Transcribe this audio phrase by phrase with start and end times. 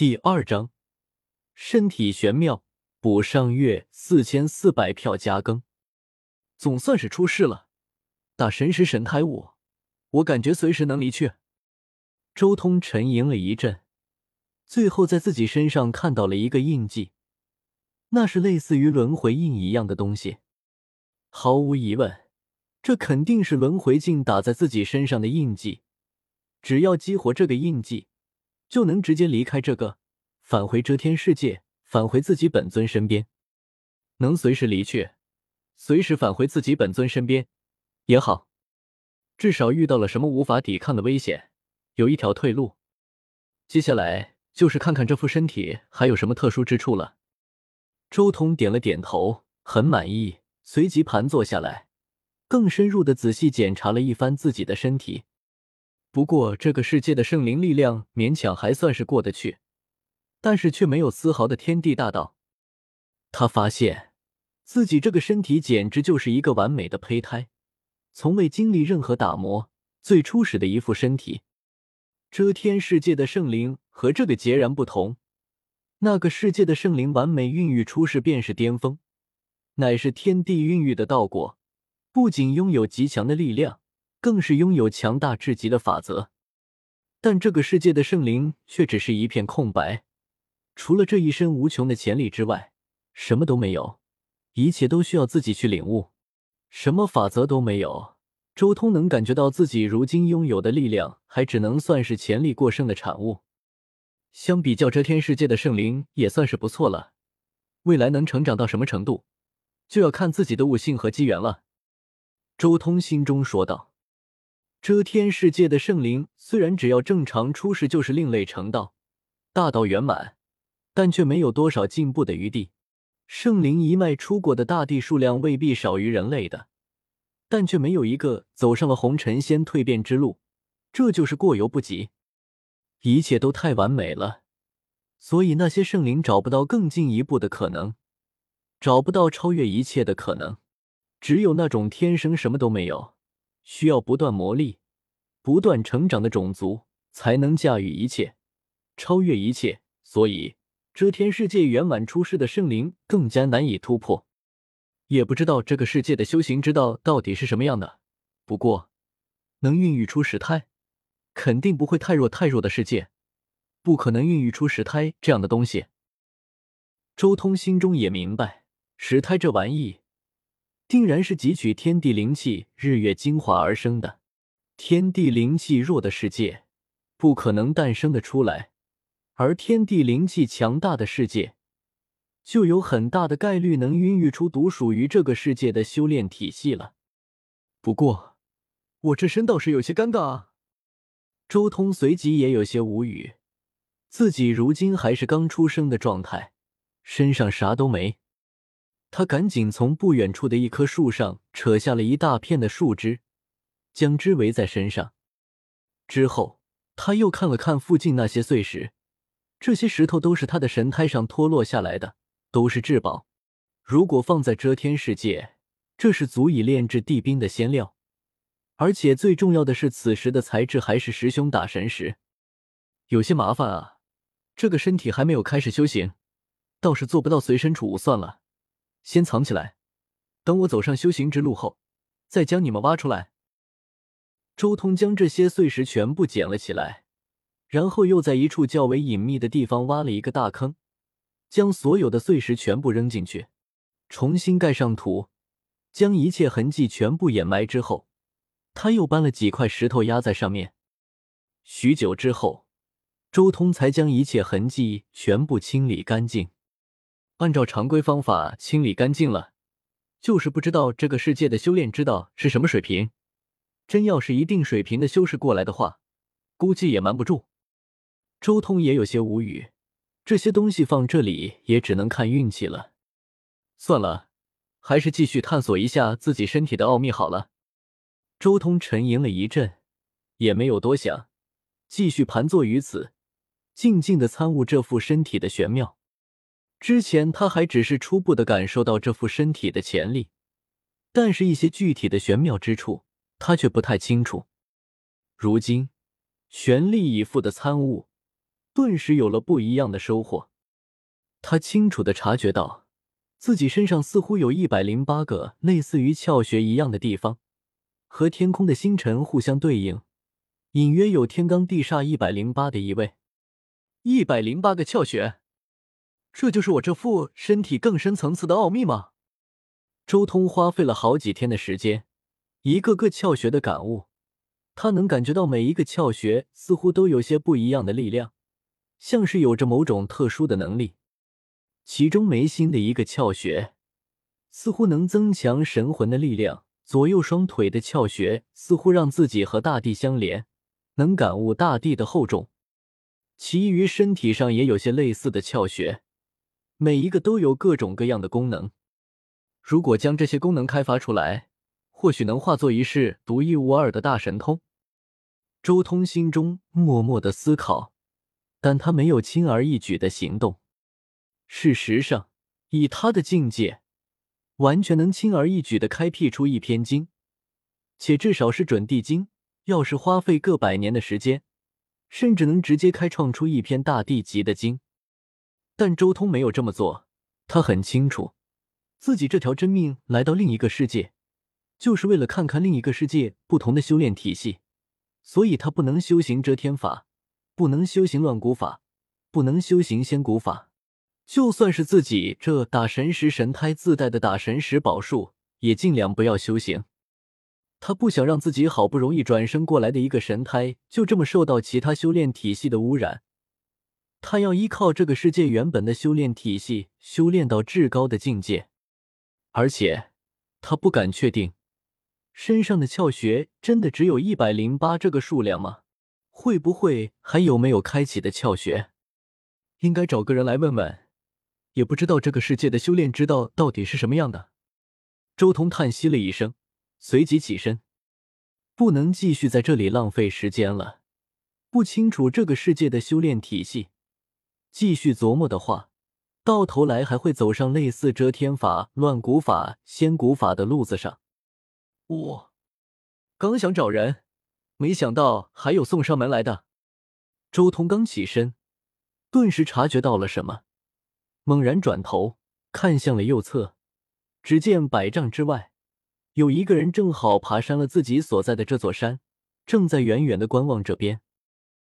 [0.00, 0.70] 第二章，
[1.54, 2.64] 身体玄妙，
[3.00, 5.62] 补上月四千四百票加更，
[6.56, 7.66] 总算是出事了。
[8.34, 9.50] 大神识神胎物，
[10.08, 11.32] 我感觉随时能离去。
[12.34, 13.82] 周通沉吟了一阵，
[14.64, 17.12] 最后在自己身上看到了一个印记，
[18.08, 20.38] 那是类似于轮回印一样的东西。
[21.28, 22.22] 毫无疑问，
[22.80, 25.82] 这肯定是轮回镜打在自己身上的印记。
[26.62, 28.06] 只要激活这个印记。
[28.70, 29.98] 就能直接离开这个，
[30.42, 33.26] 返回遮天世界，返回自己本尊身边，
[34.18, 35.10] 能随时离去，
[35.74, 37.48] 随时返回自己本尊身边
[38.06, 38.46] 也好，
[39.36, 41.50] 至少遇到了什么无法抵抗的危险，
[41.96, 42.76] 有一条退路。
[43.66, 47.16] 接下来就是看看这副身体还有什么特殊之处了。
[48.08, 51.88] 周通点了点头，很满意，随即盘坐下来，
[52.46, 55.24] 更深入的仔细检查了一番自己的身体。
[56.12, 59.58] 不过，这个世界的圣灵力量勉强还算是过得去，
[60.40, 62.34] 但是却没有丝毫的天地大道。
[63.30, 64.10] 他发现
[64.64, 67.48] 自己这个身体简直就是一个完美的胚胎，
[68.12, 69.70] 从未经历任何打磨，
[70.02, 71.42] 最初始的一副身体。
[72.28, 75.16] 遮天世界的圣灵和这个截然不同，
[76.00, 78.98] 那个世界的圣灵完美孕育出世便是巅峰，
[79.76, 81.56] 乃是天地孕育的道果，
[82.10, 83.78] 不仅拥有极强的力量。
[84.20, 86.30] 更是拥有强大至极的法则，
[87.20, 90.04] 但这个世界的圣灵却只是一片空白，
[90.76, 92.72] 除了这一身无穷的潜力之外，
[93.12, 93.98] 什么都没有，
[94.52, 96.10] 一切都需要自己去领悟，
[96.68, 98.16] 什么法则都没有。
[98.54, 103.40] 周通能感觉到自己如今拥有的力量，还只能算是潜力过剩的产物，
[104.32, 107.12] 相比较遮天世界的圣灵，也算是不错了。
[107.84, 109.24] 未来能成长到什么程度，
[109.88, 111.62] 就要看自己的悟性和机缘了。
[112.58, 113.89] 周通心中说道。
[114.82, 118.94] 遮天世界的圣灵虽然只要正常出世就是另类成道、
[119.52, 120.36] 大道圆满，
[120.94, 122.70] 但却没有多少进步的余地。
[123.26, 126.68] 圣灵一脉出过的大地数量未必少于人类的，
[127.46, 130.38] 但却没有一个走上了红尘仙蜕变之路，
[130.90, 132.08] 这就是过犹不及。
[133.02, 134.40] 一切都太完美了，
[135.18, 137.94] 所以那些圣灵找不到更进一步的可能，
[138.80, 140.56] 找不到超越一切的可能。
[141.20, 143.12] 只有那种天生什么都没有。
[143.62, 144.78] 需要不断磨砺、
[145.42, 146.82] 不断成长的种族，
[147.12, 148.34] 才能驾驭一切、
[148.96, 149.80] 超越一切。
[150.02, 150.56] 所以，
[150.92, 154.26] 遮天世界圆满出世的圣灵更加难以突破。
[155.06, 158.00] 也不知道这个世界的修行之道到底是什么样的。
[158.44, 158.90] 不过，
[159.60, 160.66] 能孕育出石胎，
[161.34, 163.10] 肯定不会太弱太弱的世界，
[163.82, 165.86] 不可能孕育出石胎这样的东西。
[167.16, 168.64] 周通心中也明白，
[168.96, 169.99] 石胎这玩意。
[170.90, 174.18] 定然是汲取天地灵气、日月精华而生的。
[174.76, 176.64] 天地灵气弱的世界，
[177.16, 178.70] 不可能诞生的出来；
[179.34, 181.54] 而天地灵气强大的世界，
[182.42, 186.94] 就有很大的概率能孕育出独属于这个世界的修炼体系了。
[187.80, 188.34] 不过，
[189.00, 190.48] 我这身倒是有些尴尬啊！
[191.48, 193.34] 周通随即也有些无语，
[194.08, 196.50] 自己如今还是刚出生的状态，
[197.04, 198.18] 身上啥都没。
[199.10, 203.20] 他赶紧从不远处的一棵树上扯下了一大片的树枝，
[203.92, 205.12] 将之围在身上。
[206.06, 206.60] 之后，
[206.96, 208.92] 他又看了看附近那些碎石，
[209.58, 212.14] 这些石头都是他的神胎上脱落下来的，
[212.50, 213.26] 都是至宝。
[213.82, 215.56] 如果放在遮天世界，
[215.98, 217.94] 这是足以炼制地兵的仙料。
[218.76, 222.16] 而且最重要的是，此时的材质还是师兄打神石，
[223.08, 223.98] 有些麻烦啊。
[224.56, 226.12] 这个身体还没有开始修行，
[226.80, 228.39] 倒是做不到随身储物算了。
[229.02, 229.76] 先藏起来，
[230.44, 231.78] 等我走上修行之路后，
[232.28, 233.30] 再将你们挖出来。
[234.56, 237.04] 周通将这些碎石全部捡了起来，
[237.66, 240.74] 然后又在一处较为隐秘的地方挖了一个大坑，
[241.48, 243.46] 将所有的碎石全部扔进去，
[244.08, 245.28] 重新盖上土，
[245.92, 248.06] 将一切痕迹全部掩埋之后，
[248.74, 250.74] 他又搬了几块石头压在上面。
[251.62, 252.66] 许久之后，
[253.32, 256.50] 周通才将一切痕迹全部清理干净。
[257.40, 259.54] 按照常规方法清理干净了，
[260.20, 263.12] 就是不知道这个世界的修炼之道是什么水平。
[263.86, 266.00] 真要是一定水平的修士过来的话，
[266.58, 267.46] 估计也瞒不住。
[268.42, 269.70] 周通也有些无语，
[270.22, 272.92] 这些东西放这里也只能看运气了。
[273.78, 274.28] 算了，
[274.78, 277.48] 还是继续探索一下自己身体的奥秘好了。
[278.38, 279.78] 周通沉吟了一阵，
[280.36, 281.28] 也没有多想，
[281.88, 283.12] 继续盘坐于此，
[283.74, 285.96] 静静的参悟这副身体的玄妙。
[286.80, 290.30] 之前他还只是初步的感受到这副身体的潜力，
[291.12, 293.04] 但是一些具体的玄妙之处，
[293.38, 294.46] 他却不太清楚。
[295.36, 295.90] 如今
[296.48, 298.08] 全力以赴的参悟，
[298.72, 300.48] 顿时有了不一样的收获。
[301.42, 302.86] 他清楚的察觉到，
[303.38, 307.38] 自己身上似乎有一百零八个类似于窍穴一样的地方，
[308.06, 310.00] 和天空的星辰互相对应，
[310.72, 313.12] 隐约有天罡地煞一百零八的意味。
[314.02, 315.40] 一百零八个窍穴，
[316.32, 319.08] 这就是我这副身体更深层次的奥秘吗？
[320.06, 322.04] 周通花费了好几天的时间，
[322.62, 324.06] 一个个窍穴的感悟，
[324.74, 328.32] 他能感觉到每一个窍穴似乎都有些不一样的力量，
[328.98, 330.94] 像是有着某种特殊的能力。
[331.84, 333.74] 其中眉心的一个窍穴，
[334.50, 340.46] 似乎能增强神魂的力量；左右双腿的窍穴，似乎让自己和大地相连，
[340.94, 342.48] 能感悟大地的厚重。
[343.36, 346.02] 其余身体上也有些类似的窍穴，
[346.82, 348.70] 每一个都有各种各样的功能。
[349.60, 351.48] 如果将这些功能开发出来，
[351.90, 354.62] 或许能化作一世独一无二的大神通。
[355.62, 357.92] 周通心中默默的思考，
[358.62, 360.58] 但他没有轻而易举的行动。
[361.46, 362.30] 事实上，
[362.70, 363.82] 以他的境界，
[364.56, 367.08] 完全能轻而易举的开辟出一篇经，
[367.98, 369.28] 且至少是准地经。
[369.64, 371.42] 要是花费个百年的时间，
[372.08, 374.80] 甚至能直接开创出一篇大地级的经。
[375.80, 377.06] 但周通没有这么做，
[377.46, 378.32] 他很清楚。
[378.98, 381.14] 自己这条真命来到另一个世界，
[381.78, 384.58] 就是为了看看另一个世界不同的修炼体系，
[385.22, 387.06] 所以他不能修行遮天法，
[387.54, 388.82] 不能修行乱古法，
[389.30, 390.68] 不能修行仙古法。
[391.24, 396.84] 就算是自己这打神石神胎自带的打神石宝术，也尽量不要修行。
[397.80, 403.22] 他不想让自己好不容易转生过来的一个神胎，就这么受到其他修炼体系的污染。
[404.20, 408.68] 他要依靠这个世界原本的修炼体系，修炼到至高的境界。
[409.52, 410.10] 而且，
[410.60, 411.54] 他不敢确定，
[412.32, 415.80] 身上的窍穴真的只有一百零八这个数量吗？
[416.28, 418.90] 会不会还有没有开启的窍穴？
[419.80, 421.00] 应该找个人来问问。
[421.74, 424.50] 也不知道这个世界的修炼之道到底是什么样的。
[425.36, 426.54] 周通叹息了一声，
[426.98, 427.80] 随即起身，
[428.74, 431.00] 不能继续在这里浪费时间了。
[431.70, 433.88] 不清楚这个世界的修炼体系，
[434.70, 435.88] 继续琢磨的话。
[436.42, 441.20] 到头来还会走上类似遮天法、乱古法、仙古法的路子上。
[442.06, 442.50] 我
[443.36, 444.24] 刚想找人，
[444.78, 446.64] 没想到还有送上门来的。
[447.52, 448.54] 周通刚起身，
[449.30, 450.62] 顿时察觉到了什么，
[451.44, 452.38] 猛然转头
[452.72, 453.76] 看向了右侧，
[454.42, 455.70] 只见百丈之外
[456.32, 459.20] 有一个人正好爬上了自己所在的这座山，
[459.66, 461.20] 正在远远的观望这边。